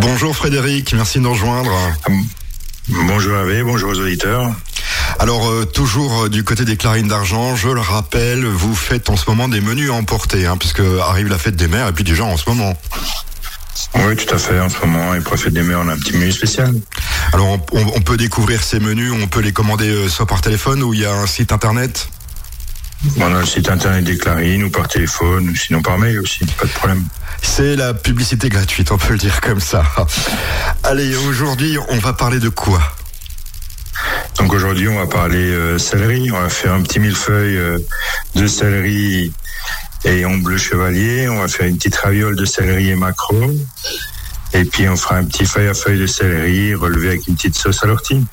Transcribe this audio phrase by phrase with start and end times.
[0.00, 1.72] Bonjour Frédéric, merci de nous rejoindre.
[2.88, 4.52] Bonjour Hervé, bonjour aux auditeurs.
[5.18, 9.16] Alors euh, toujours euh, du côté des clarines d'argent, je le rappelle, vous faites en
[9.16, 12.04] ce moment des menus à emporter, hein, puisque arrive la fête des mères et puis
[12.04, 12.76] déjà en ce moment.
[13.94, 14.60] Oui, tout à fait.
[14.60, 16.72] En ce moment, et pour la fête des mères, on a un petit menu spécial.
[17.32, 20.82] Alors on, on peut découvrir ces menus, on peut les commander euh, soit par téléphone
[20.82, 22.08] ou il y a un site internet?
[23.18, 26.44] On a le site internet des Clarines ou par téléphone, ou sinon par mail aussi,
[26.44, 27.04] pas de problème.
[27.42, 29.84] C'est la publicité gratuite, on peut le dire comme ça.
[30.82, 32.80] Allez, aujourd'hui, on va parler de quoi?
[34.38, 36.30] Donc aujourd'hui, on va parler euh, céleri.
[36.30, 37.78] On va faire un petit millefeuille euh,
[38.36, 39.32] de céleri
[40.04, 41.28] et on bleu chevalier.
[41.28, 43.50] On va faire une petite raviole de céleri et macro.
[44.54, 47.56] Et puis on fera un petit feuille à feuille de céleri relevé avec une petite
[47.56, 48.24] sauce à l'ortie.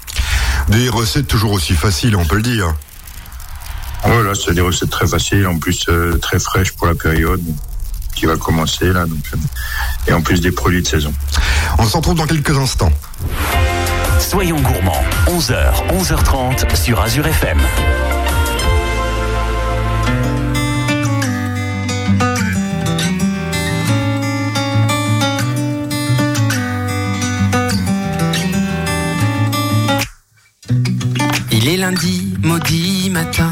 [0.69, 2.73] Des recettes toujours aussi faciles, on peut le dire.
[4.05, 7.41] Voilà, c'est des recettes très faciles, en plus euh, très fraîches pour la période
[8.15, 9.05] qui va commencer là.
[9.05, 9.37] Donc, euh,
[10.07, 11.13] et en plus des produits de saison.
[11.79, 12.91] On se retrouve dans quelques instants.
[14.19, 17.59] Soyons gourmands, 11h, 11h30 sur Azure FM.
[31.51, 33.51] Il est lundi, maudit matin.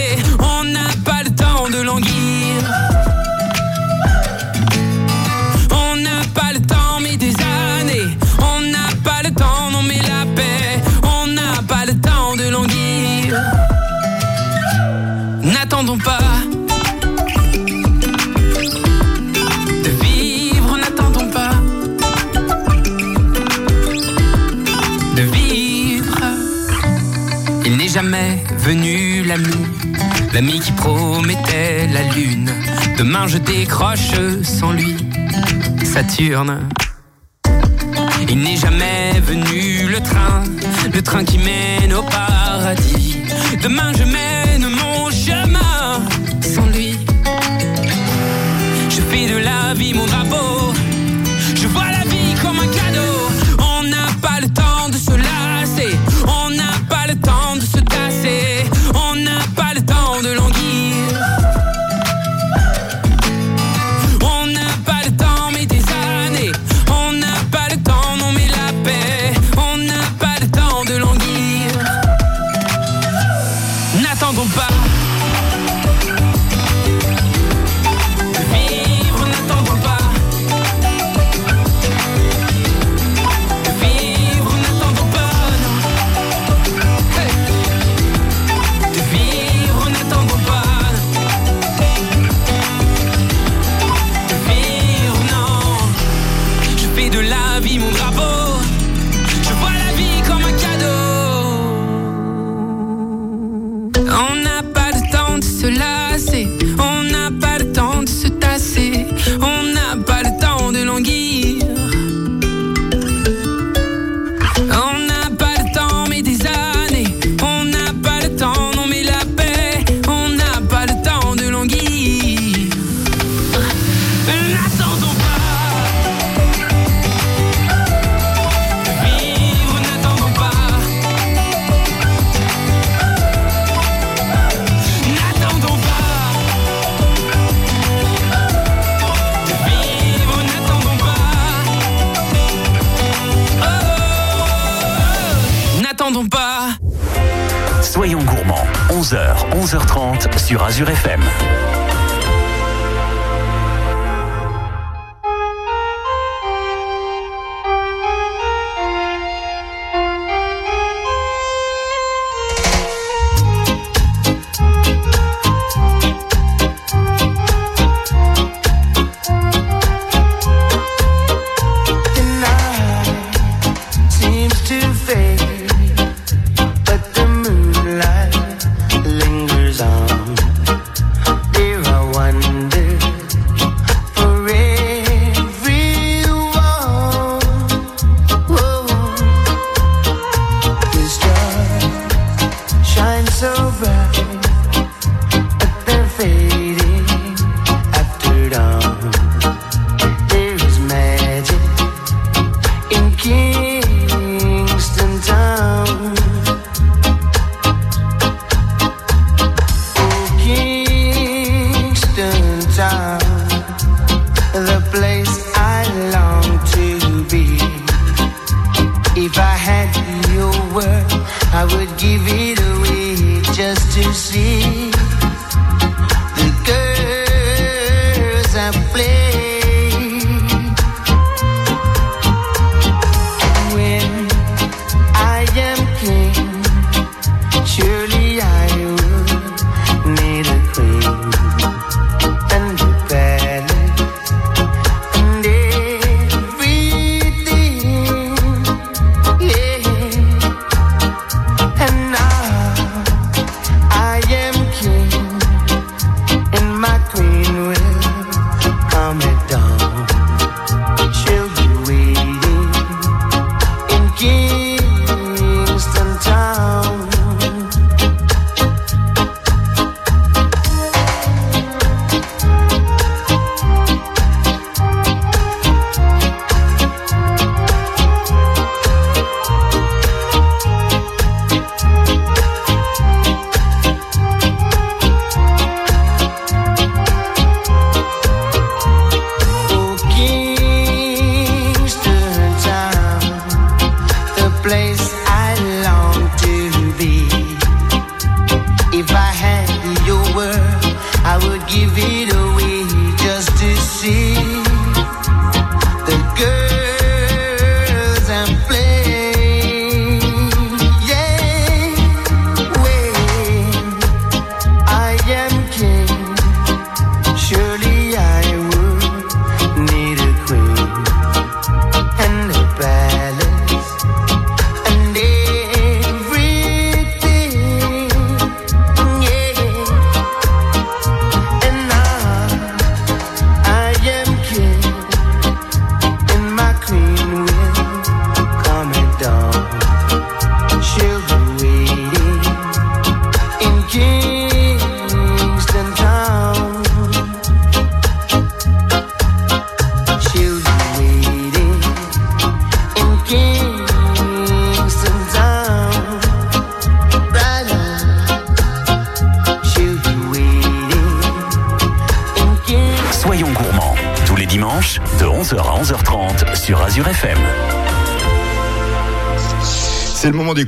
[15.81, 16.19] N'attendons pas.
[19.83, 21.55] De vivre, n'attendons pas.
[25.15, 26.19] De vivre.
[27.65, 29.55] Il n'est jamais venu l'ami,
[30.33, 32.51] l'ami qui promettait la lune.
[32.99, 34.11] Demain je décroche
[34.43, 34.95] sans lui,
[35.83, 36.69] Saturne.
[38.29, 40.43] Il n'est jamais venu le train,
[40.93, 43.17] le train qui mène au paradis.
[43.63, 44.00] Demain je
[149.71, 151.80] 11h30 sur Azure FM.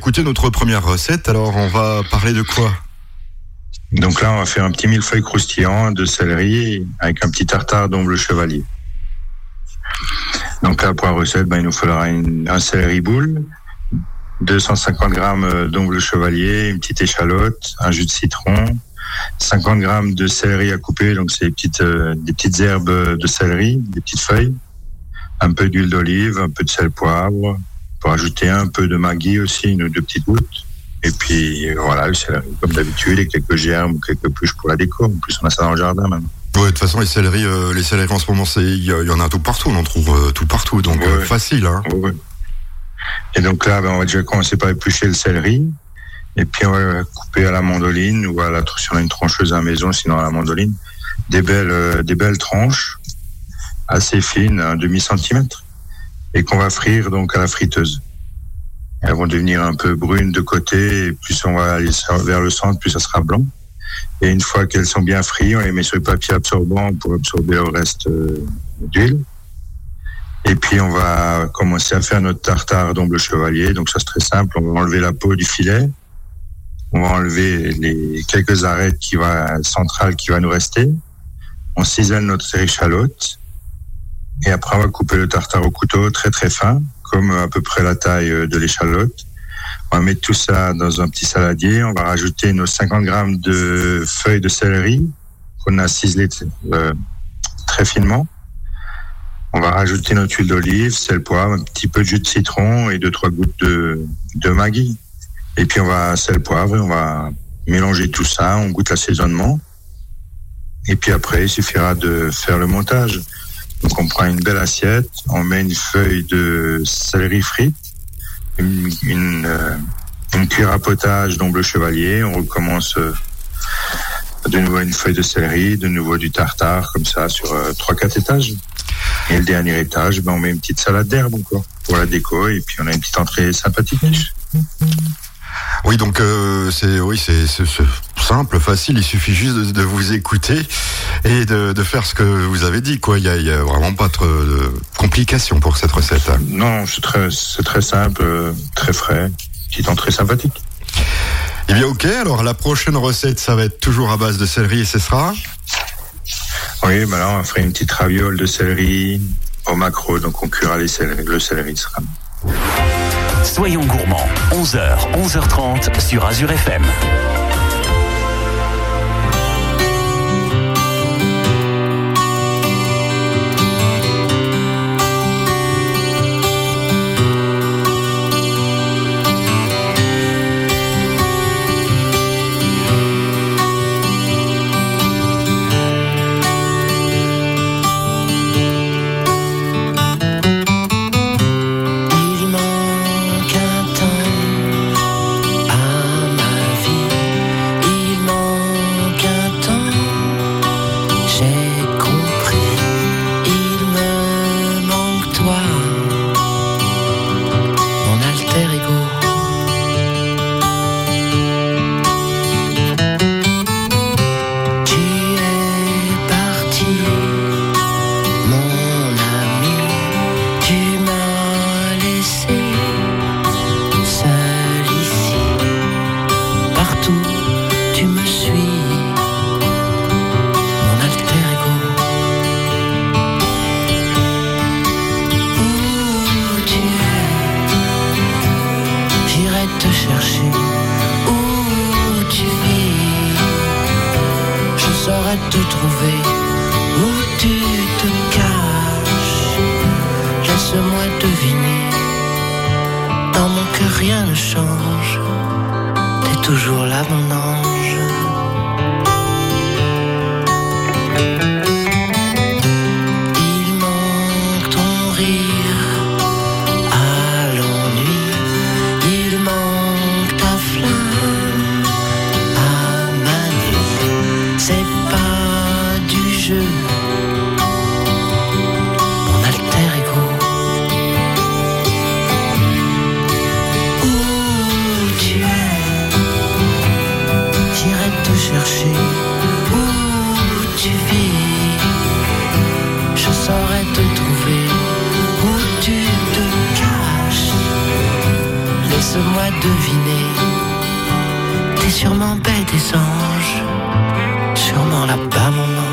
[0.03, 1.29] D'écouter notre première recette.
[1.29, 2.73] Alors, on va parler de quoi?
[3.93, 7.87] Donc là, on va faire un petit millefeuille croustillant de céleri avec un petit tartare
[7.87, 8.65] d'omble chevalier.
[10.61, 13.45] Donc là, pour la recette, ben, il nous faudra une- un céleri boule,
[14.41, 18.77] 250 grammes d'omble chevalier, une petite échalote, un jus de citron,
[19.39, 23.27] 50 grammes de céleri à couper, donc c'est des petites, euh, des petites herbes de
[23.27, 24.53] céleri, des petites feuilles,
[25.39, 27.57] un peu d'huile d'olive, un peu de sel poivre,
[28.03, 30.65] pour ajouter un peu de maggi aussi, une ou deux petites gouttes.
[31.03, 34.75] Et puis voilà, le céleri, comme d'habitude, et quelques germes ou quelques pluches pour la
[34.75, 35.05] déco.
[35.05, 36.27] En plus, on a ça dans le jardin même.
[36.57, 39.19] Ouais, de toute façon, les céleris, euh, les céleris en ce moment, il y, en
[39.21, 39.69] a tout partout.
[39.69, 41.65] On en trouve euh, tout partout, donc Ouais, euh, facile.
[41.65, 41.81] Hein.
[41.95, 42.11] Ouais.
[43.35, 45.65] Et donc là, ben, on va déjà commencer par éplucher le céleri.
[46.35, 49.07] Et puis on va couper à la mandoline ou à la, si on a une
[49.07, 50.73] trancheuse à la maison, sinon à la mandoline,
[51.29, 52.97] des belles, des belles tranches
[53.87, 55.62] assez fines, un demi centimètre,
[56.33, 58.01] et qu'on va frire donc à la friteuse.
[59.01, 61.91] Elles vont devenir un peu brunes de côté, et plus on va aller
[62.23, 63.45] vers le centre, plus ça sera blanc.
[64.21, 67.13] Et une fois qu'elles sont bien frites, on les met sur le papier absorbant pour
[67.13, 68.45] absorber le reste euh,
[68.79, 69.19] d'huile.
[70.45, 73.73] Et puis on va commencer à faire notre tartare d'omble chevalier.
[73.73, 74.57] Donc ça c'est très simple.
[74.59, 75.89] On va enlever la peau du filet.
[76.91, 80.89] On va enlever les quelques arêtes qui va centrales qui va nous rester.
[81.75, 83.39] On cisèle notre échalote.
[84.45, 87.61] Et après on va couper le tartare au couteau très très fin, comme à peu
[87.61, 89.25] près la taille euh, de l'échalote.
[89.91, 91.83] On va mettre tout ça dans un petit saladier.
[91.83, 95.07] On va rajouter nos 50 grammes de feuilles de céleri
[95.63, 96.29] qu'on a ciselées
[96.71, 96.93] euh,
[97.67, 98.27] très finement.
[99.53, 102.89] On va rajouter notre huile d'olive, sel, poivre, un petit peu de jus de citron
[102.89, 104.03] et deux trois gouttes de,
[104.35, 104.97] de maggi.
[105.57, 107.29] Et puis on va sel, poivre, on va
[107.67, 108.57] mélanger tout ça.
[108.57, 109.59] On goûte l'assaisonnement.
[110.87, 113.21] Et puis après, il suffira de faire le montage.
[113.83, 117.75] Donc on prend une belle assiette, on met une feuille de céleri frite,
[118.57, 119.75] une, une, euh,
[120.33, 122.23] une cuillère à potage d'omble chevalier.
[122.23, 123.13] On recommence euh,
[124.49, 127.95] de nouveau une feuille de céleri, de nouveau du tartare, comme ça, sur euh, trois
[127.95, 128.53] quatre étages.
[129.29, 132.47] Et le dernier étage, ben, on met une petite salade d'herbe encore pour la déco,
[132.47, 133.99] et puis on a une petite entrée sympathique.
[135.85, 137.47] Oui, donc euh, c'est oui, c'est-
[138.23, 138.97] simple, facile.
[138.97, 140.61] Il suffit juste de, vous écouter
[141.25, 142.99] et de, faire ce que vous avez dit.
[142.99, 146.29] Quoi, il y a, vraiment pas trop de complications pour cette recette.
[146.29, 146.39] Hein.
[146.47, 148.23] Non, c'est très, c'est très simple,
[148.75, 149.31] très frais,
[149.71, 150.61] qui est très sympathique.
[151.69, 152.05] Eh bien, ok.
[152.05, 155.33] Alors, la prochaine recette, ça va être toujours à base de céleri et ce sera?
[156.83, 159.21] Oui, bah là, on ferait une petite raviole de céleri
[159.67, 160.19] au macro.
[160.19, 162.01] Donc, on cuira les céleri, le céleri sera.
[163.43, 164.27] Soyons gourmands.
[164.51, 166.83] 11h, 11h30 sur Azure FM.
[250.53, 251.83] laisse-moi deviner.
[253.33, 255.19] Dans mon cœur, rien ne change.
[256.23, 257.73] T'es toujours là, mon ange.
[299.13, 300.25] laisse-moi deviner.
[301.75, 303.63] T'es sûrement belle des anges,
[304.55, 305.92] sûrement là-bas, mon ange.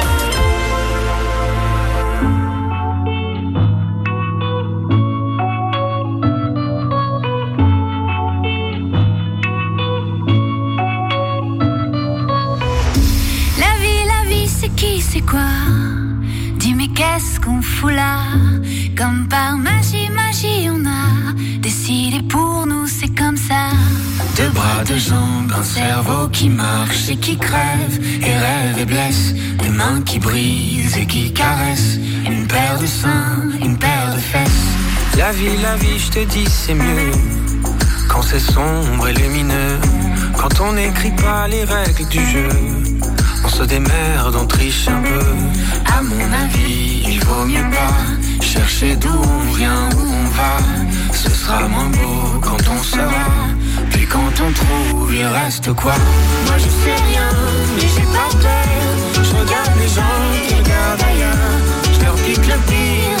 [26.41, 29.35] Qui marche et qui crève et rêve et blesse.
[29.61, 31.99] Des mains qui brisent et qui caressent.
[32.25, 34.65] Une paire de seins, une paire de fesses.
[35.19, 37.11] La vie, la vie, je te dis, c'est mieux.
[38.09, 39.77] Quand c'est sombre et lumineux.
[40.35, 42.49] Quand on n'écrit pas les règles du jeu.
[43.45, 45.25] On se démerde, on triche un peu.
[45.95, 48.10] À mon avis, il vaut mieux pas
[48.61, 50.57] chercher d'où on vient, où on va.
[51.13, 53.27] Ce sera moins beau quand on sera.
[53.91, 55.95] Puis quand on trouve, il reste quoi?
[56.45, 57.29] Moi je sais rien,
[57.75, 59.23] mais j'ai pas peur.
[59.27, 61.59] Je regarde les gens qui regardent ailleurs.
[61.93, 63.20] Je leur pique le pire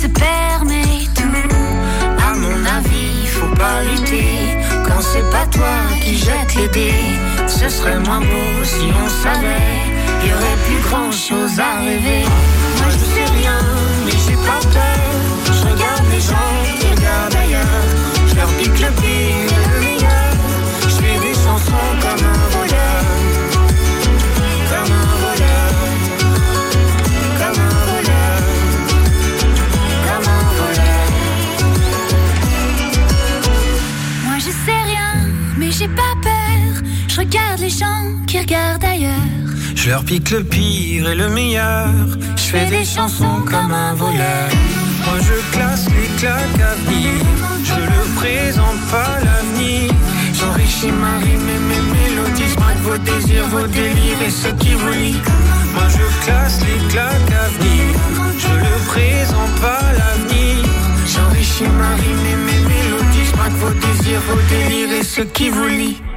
[0.00, 1.22] se permet tout.
[2.26, 7.04] À mon avis, faut pas lutter quand c'est pas toi qui jette les dés.
[7.46, 9.80] Ce serait moins beau si on savait.
[10.26, 12.24] Y aurait plus grand chose à rêver.
[12.78, 13.58] Moi je sais rien,
[14.06, 14.89] mais j'ai pas peur.
[38.26, 39.10] Qui regardent ailleurs.
[39.74, 41.88] Je leur pique le pire et le meilleur.
[42.36, 44.48] Je fais des chansons comme un voleur.
[45.06, 47.12] Moi je classe les claques à venir.
[47.64, 49.92] Je ne présente pas l'avenir.
[50.34, 52.50] J'enrichis ma rime et mes mélodies.
[52.50, 55.22] Je vos désirs, vos délires et ceux qui vous lient.
[55.74, 57.84] Moi je classe les claques à venir.
[58.38, 60.64] Je ne présente pas l'avenir.
[61.06, 63.26] J'enrichis ma rime et mes mélodies.
[63.26, 66.09] Je vos désirs, vos délires et ceux qui vous lient.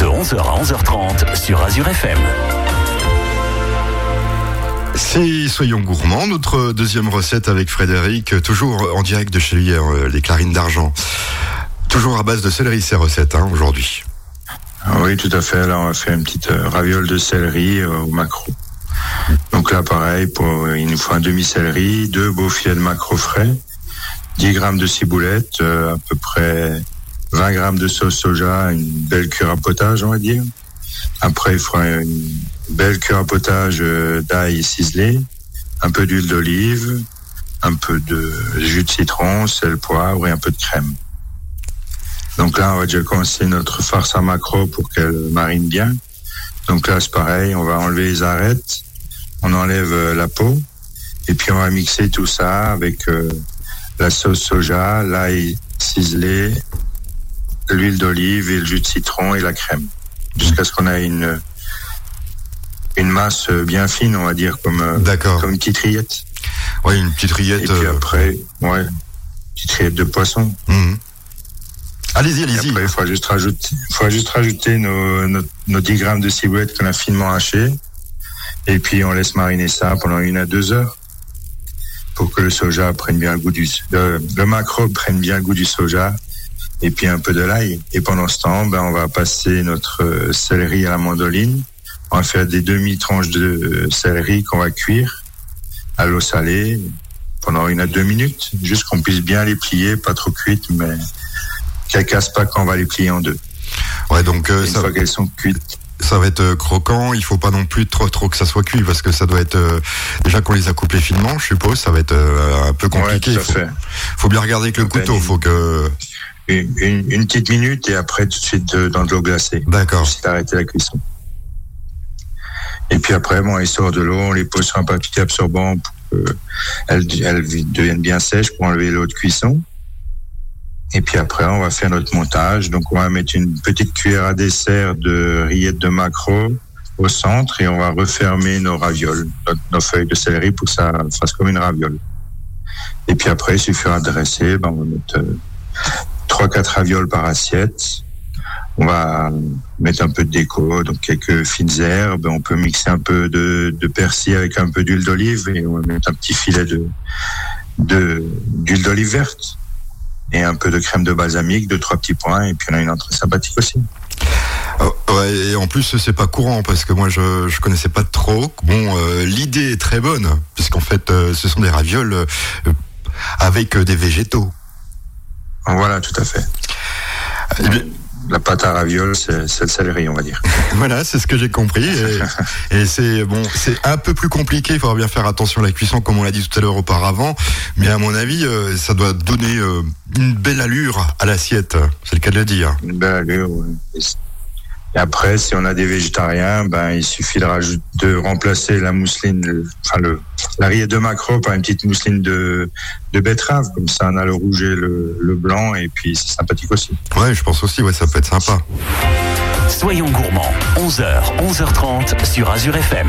[0.00, 2.18] De 11h à 11h30 sur Azure FM.
[4.94, 10.08] C'est Soyons gourmands, notre deuxième recette avec Frédéric, toujours en direct de chez lui, euh,
[10.08, 10.92] les clarines d'argent.
[11.88, 14.04] Toujours à base de céleri ces recettes hein, aujourd'hui.
[14.84, 15.66] Ah oui, tout à fait.
[15.66, 18.52] Là, on va faire une petite euh, raviole de céleri euh, au macro.
[19.52, 23.16] Donc là, pareil, pour, euh, il nous faut un demi-céleri, deux beaux filets de macro
[23.16, 23.48] frais,
[24.38, 26.82] 10 grammes de ciboulette, euh, à peu près
[27.34, 30.42] 20 grammes de sauce soja, une belle cure à potage, on va dire.
[31.20, 32.30] Après, il faudra une
[32.70, 35.20] belle cure à potage euh, d'ail ciselé,
[35.82, 37.02] un peu d'huile d'olive,
[37.62, 40.94] un peu de jus de citron, sel, poivre et un peu de crème.
[42.38, 45.92] Donc là, on va déjà commencer notre farce à macro pour qu'elle marine bien.
[46.68, 48.82] Donc là, c'est pareil, on va enlever les arêtes,
[49.42, 50.56] on enlève euh, la peau,
[51.26, 53.28] et puis on va mixer tout ça avec euh,
[53.98, 56.54] la sauce soja, l'ail ciselé,
[57.70, 59.86] l'huile d'olive et le jus de citron et la crème,
[60.36, 61.40] jusqu'à ce qu'on ait une
[62.96, 65.40] une masse euh, bien fine, on va dire, comme euh, D'accord.
[65.40, 66.24] comme une petite rillette.
[66.84, 67.62] Oui, une petite rillette.
[67.62, 68.84] Et puis euh, après, ouais,
[69.56, 70.54] petite rillette de poisson.
[70.68, 70.96] mhm.
[72.16, 72.68] Allez-y, allez-y.
[72.68, 76.28] après, il faudra juste rajouter, il faudra juste rajouter nos, nos, nos 10 grammes de
[76.28, 77.74] ciboulette qu'on a finement haché.
[78.68, 80.96] Et puis, on laisse mariner ça pendant une à deux heures
[82.14, 85.42] pour que le soja prenne bien le goût du, le, le macro prenne bien le
[85.42, 86.14] goût du soja
[86.82, 87.80] et puis un peu de l'ail.
[87.92, 91.62] Et pendant ce temps, ben, on va passer notre euh, céleri à la mandoline.
[92.10, 93.40] On va faire des demi-tranches de
[93.86, 95.22] euh, céleri qu'on va cuire
[95.96, 96.80] à l'eau salée
[97.40, 100.96] pendant une à deux minutes, juste qu'on puisse bien les plier, pas trop cuites, mais
[101.88, 103.36] qu'elles cassent pas quand on va les plier en deux.
[104.10, 105.78] Ouais, donc euh, Une ça, fois qu'elles sont cuites.
[106.00, 107.12] ça va être croquant.
[107.12, 109.40] Il faut pas non plus trop trop que ça soit cuit parce que ça doit
[109.40, 109.80] être euh,
[110.24, 111.78] déjà qu'on les a coupés finement, je suppose.
[111.78, 113.30] Ça va être euh, un peu compliqué.
[113.32, 113.68] Ouais, Il faut, fait.
[114.16, 115.18] faut bien regarder avec le couteau.
[115.20, 115.90] Faut que.
[116.48, 119.62] Une, une- une petite minute et après tout de suite euh, dans de l'eau glacée.
[119.66, 120.06] D'accord.
[120.06, 120.98] C'est arrêter la cuisson.
[122.90, 125.74] Et puis après, bon, il sort de l'eau, on les pose sur un papier absorbant
[125.78, 126.20] pour
[126.88, 129.60] qu'elles deviennent bien sèches pour enlever l'eau de cuisson.
[130.92, 132.70] Et puis après, on va faire notre montage.
[132.70, 136.52] Donc, on va mettre une petite cuillère à dessert de rillettes de maquereau
[136.98, 139.26] au centre et on va refermer nos ravioles,
[139.72, 141.98] nos feuilles de céleri pour que ça fasse comme une raviole.
[143.08, 144.58] Et puis après, il suffira de dresser.
[144.58, 145.18] Ben, on va mettre
[146.34, 148.02] euh, trois, quatre ravioles par assiette.
[148.76, 149.30] On va
[149.78, 152.26] mettre un peu de déco, donc quelques fines herbes.
[152.26, 155.74] On peut mixer un peu de, de persil avec un peu d'huile d'olive et on
[155.74, 156.88] va mettre un petit filet de
[157.78, 159.58] d'huile d'olive verte
[160.32, 162.80] et un peu de crème de balsamique, deux trois petits points et puis on a
[162.80, 163.80] une entrée sympathique aussi.
[164.80, 168.04] Oh, ouais, et en plus c'est pas courant parce que moi je je connaissais pas
[168.04, 168.52] trop.
[168.64, 172.26] Bon, euh, l'idée est très bonne puisqu'en fait euh, ce sont des ravioles euh,
[173.38, 174.50] avec des végétaux.
[175.66, 176.44] Voilà, tout à fait.
[177.60, 177.82] Eh bien,
[178.30, 180.40] la pâte à ravioles, c'est le céleri, on va dire.
[180.74, 181.88] voilà, c'est ce que j'ai compris.
[182.70, 184.74] Et, c'est bon, c'est un peu plus compliqué.
[184.74, 186.76] Il faudra bien faire attention à la cuisson, comme on l'a dit tout à l'heure
[186.76, 187.34] auparavant.
[187.76, 189.82] Mais à mon avis, euh, ça doit donner euh,
[190.16, 191.76] une belle allure à l'assiette.
[192.04, 192.76] C'est le cas de le dire.
[192.82, 193.50] Une belle allure.
[193.50, 193.76] oui.
[194.94, 200.00] Et après, si on a des végétariens, ben il suffit de, remplacer la mousseline, enfin
[200.00, 200.20] le
[200.58, 202.70] la rillette de macro par une petite mousseline de,
[203.12, 203.66] de betterave.
[203.74, 206.90] Comme ça, on a le rouge et le, le blanc, et puis c'est sympathique aussi.
[207.16, 208.58] Ouais, je pense aussi, ouais, ça peut être sympa.
[209.68, 213.08] Soyons gourmands, 11h, 11h30 sur Azure FM.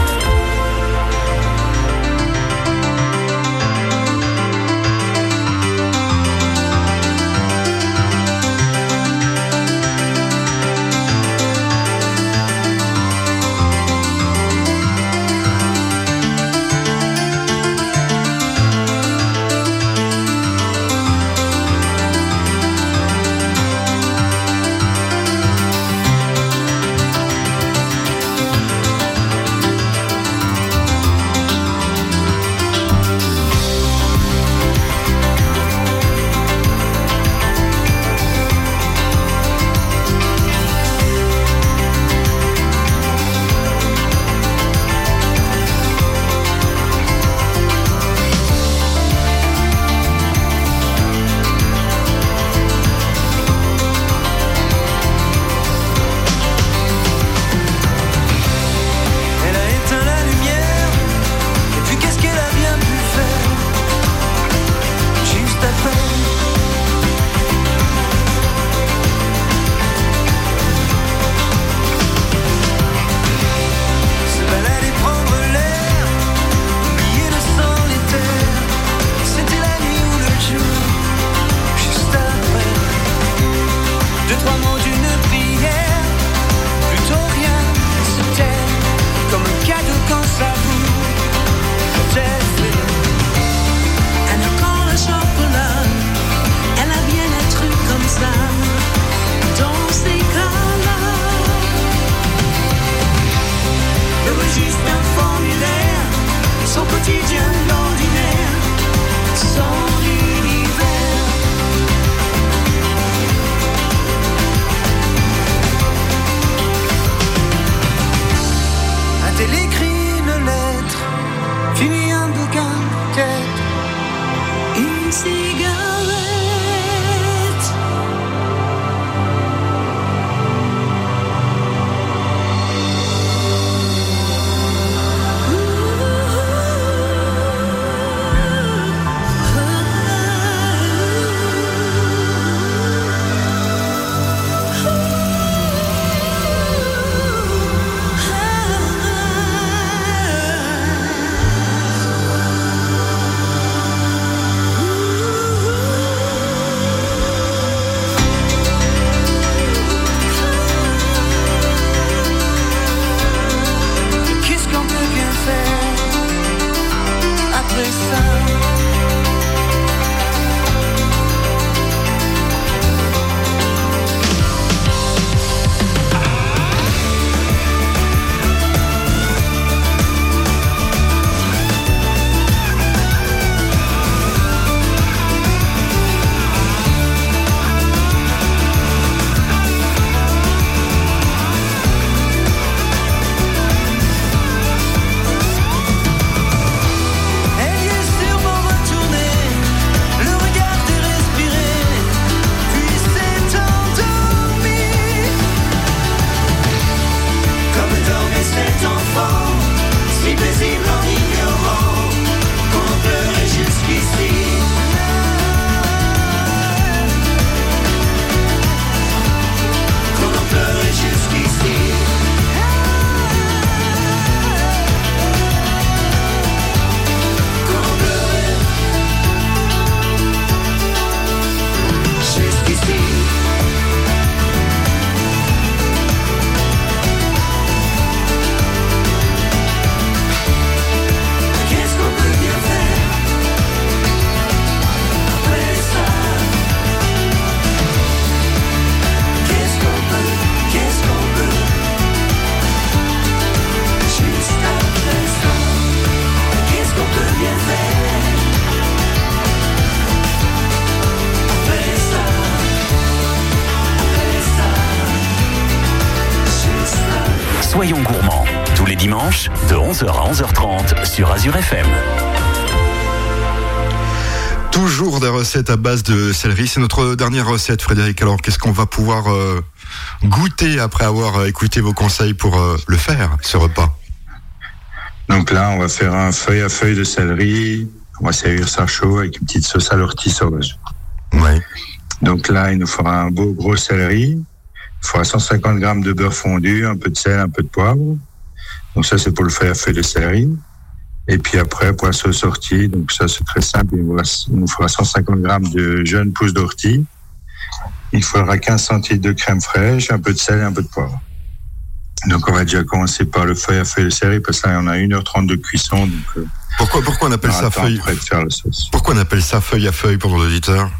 [270.01, 271.85] 11h à 11h30 sur Azure FM.
[274.71, 276.67] Toujours des recettes à base de céleri.
[276.67, 278.19] C'est notre dernière recette, Frédéric.
[278.21, 279.61] Alors, qu'est-ce qu'on va pouvoir euh,
[280.23, 283.95] goûter après avoir euh, écouté vos conseils pour euh, le faire, ce repas?
[285.29, 287.87] Donc là, on va faire un feuille à feuille de céleri.
[288.21, 290.79] On va servir ça chaud avec une petite sauce à l'ortie sauvage.
[291.33, 291.61] Oui.
[292.23, 294.31] Donc là, il nous fera un beau gros céleri.
[294.31, 298.17] Il faudra 150 grammes de beurre fondu, un peu de sel, un peu de poivre.
[298.95, 300.49] Donc ça, c'est pour le feuille à feuille de céleri.
[301.27, 303.95] Et puis après, pour la sauce ortie, donc ça, c'est très simple.
[303.95, 307.05] Il nous, faudra 150 grammes de jeunes pousses d'ortie.
[308.11, 310.87] Il faudra 15 centilitres de crème fraîche, un peu de sel et un peu de
[310.87, 311.21] poivre.
[312.27, 314.79] Donc on va déjà commencer par le feuille à feuille de céleri parce que là,
[314.81, 316.05] on a 1h30 de cuisson.
[316.05, 316.45] Donc, euh,
[316.77, 318.45] Pourquoi, pourquoi on appelle on ça feuille faire.
[318.91, 320.91] Pourquoi on appelle ça feuille à feuille pour l'auditeur?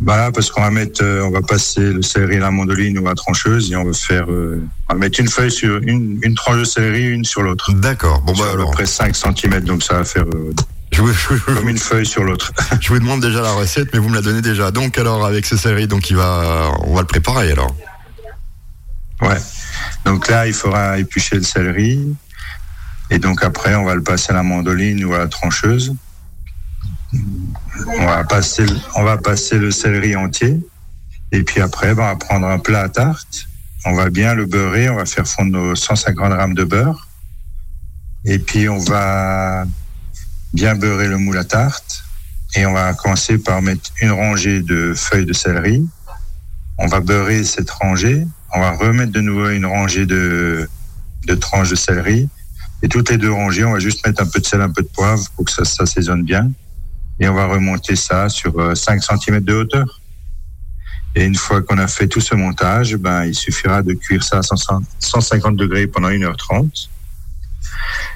[0.00, 3.06] Voilà, parce qu'on va mettre, euh, on va passer le céleri à la mandoline ou
[3.06, 6.20] à la trancheuse et on va faire, euh, on va mettre une feuille sur une,
[6.22, 7.72] une tranche de céleri, une sur l'autre.
[7.72, 8.20] D'accord.
[8.22, 10.52] Bon Sur bah à peu alors, près 5 cm, donc ça va faire euh,
[10.92, 12.52] je vous, je, vous- comme une feuille sur l'autre.
[12.80, 14.70] je vous demande déjà la recette, mais vous me la donnez déjà.
[14.70, 17.74] Donc alors avec ce céleri, donc il va, on va le préparer alors.
[19.20, 19.36] Ouais.
[20.04, 22.14] Donc là, il faudra éplucher le céleri.
[23.10, 25.92] Et donc après, on va le passer à la mandoline ou à la trancheuse.
[27.14, 30.60] On va passer, le- on va passer le céleri entier.
[31.32, 33.46] Et puis après, ben, on va prendre un plat à tarte.
[33.84, 34.88] On va bien le beurrer.
[34.90, 37.08] On va faire fondre nos 150 grammes de beurre.
[38.24, 39.64] Et puis on va
[40.52, 42.02] bien beurrer le moule à tarte.
[42.54, 45.86] Et on va commencer par mettre une rangée de feuilles de céleri.
[46.78, 48.26] On va beurrer cette rangée.
[48.54, 50.68] On va remettre de nouveau une rangée de,
[51.26, 52.28] de tranches de céleri.
[52.82, 54.82] Et toutes les deux rangées, on va juste mettre un peu de sel, un peu
[54.82, 56.50] de poivre pour que ça s'assaisonne bien.
[57.20, 60.00] Et on va remonter ça sur euh, 5 cm de hauteur.
[61.14, 64.38] Et une fois qu'on a fait tout ce montage, ben, il suffira de cuire ça
[64.38, 66.88] à 100 150 degrés pendant 1h30.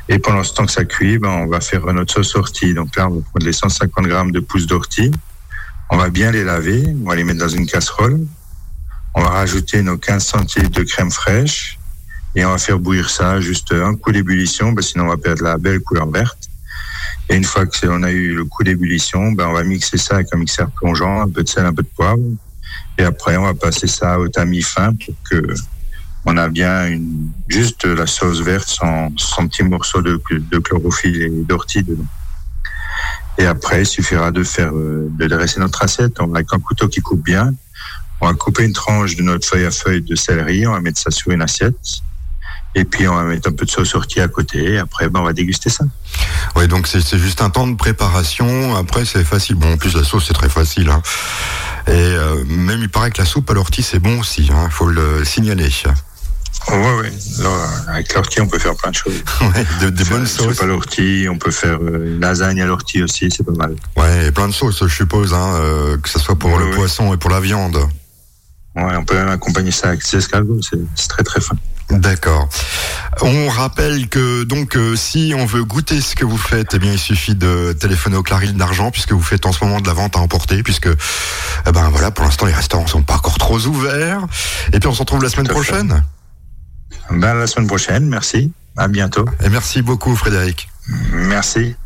[0.09, 2.75] Et pendant ce temps que ça cuit, ben, on va faire notre sauce ortie.
[2.75, 5.11] Donc là, on va prendre les 150 grammes de pousses d'ortie.
[5.91, 6.85] On va bien les laver.
[7.05, 8.21] On va les mettre dans une casserole.
[9.15, 11.79] On va rajouter nos 15 centilitres de crème fraîche
[12.35, 15.43] et on va faire bouillir ça juste un coup d'ébullition, que sinon on va perdre
[15.43, 16.49] la belle couleur verte.
[17.29, 20.17] Et une fois que on a eu le coup d'ébullition, ben on va mixer ça
[20.17, 22.23] avec un mixeur plongeant, un peu de sel, un peu de poivre.
[22.99, 25.55] Et après, on va passer ça au tamis fin pour que
[26.25, 31.23] on a bien une, juste la sauce verte sans, sans petits morceaux de, de chlorophylle
[31.23, 32.07] et d'ortie dedans.
[33.39, 36.21] Et après, il suffira de faire, euh, de dresser notre assiette.
[36.21, 37.53] On avec un couteau qui coupe bien.
[38.21, 41.01] On va couper une tranche de notre feuille à feuille de céleri, on va mettre
[41.01, 42.03] ça sur une assiette.
[42.75, 44.73] Et puis on va mettre un peu de sauce ortie à côté.
[44.73, 45.85] Et après, ben, on va déguster ça.
[46.57, 48.75] Oui, donc c'est juste un temps de préparation.
[48.77, 49.57] Après, c'est facile.
[49.57, 50.89] Bon, en plus la sauce c'est très facile.
[50.91, 51.03] hein.
[51.89, 54.47] Et euh, même il paraît que la soupe à l'ortie c'est bon aussi.
[54.51, 55.69] Il faut le signaler.
[56.69, 57.11] Ouais.
[57.41, 59.25] Alors, avec l'ortie, on peut faire plein de choses.
[59.41, 60.63] Ouais, de- des bonnes une soupe sauces.
[60.63, 63.75] à l'ortie, on peut faire euh, une lasagne à l'ortie aussi, c'est pas mal.
[63.97, 66.67] Ouais, et plein de sauces, je suppose, hein, euh, que ce soit pour Ouais, le
[66.67, 66.77] ouais.
[66.77, 67.79] poisson et pour la viande.
[68.75, 71.57] Ouais, on peut même accompagner ça avec des escargots, c'est très très fin.
[71.91, 72.49] D'accord.
[73.21, 76.93] On rappelle que donc euh, si on veut goûter ce que vous faites, eh bien
[76.93, 79.93] il suffit de téléphoner au Clarine d'argent puisque vous faites en ce moment de la
[79.93, 83.59] vente à emporter puisque eh ben voilà pour l'instant les restaurants sont pas encore trop
[83.59, 84.27] ouverts.
[84.73, 86.03] Et puis on se retrouve la semaine prochaine.
[87.11, 88.53] Ben, la semaine prochaine, merci.
[88.77, 89.27] À bientôt.
[89.45, 90.71] Et merci beaucoup Frédéric.
[91.13, 91.77] Merci.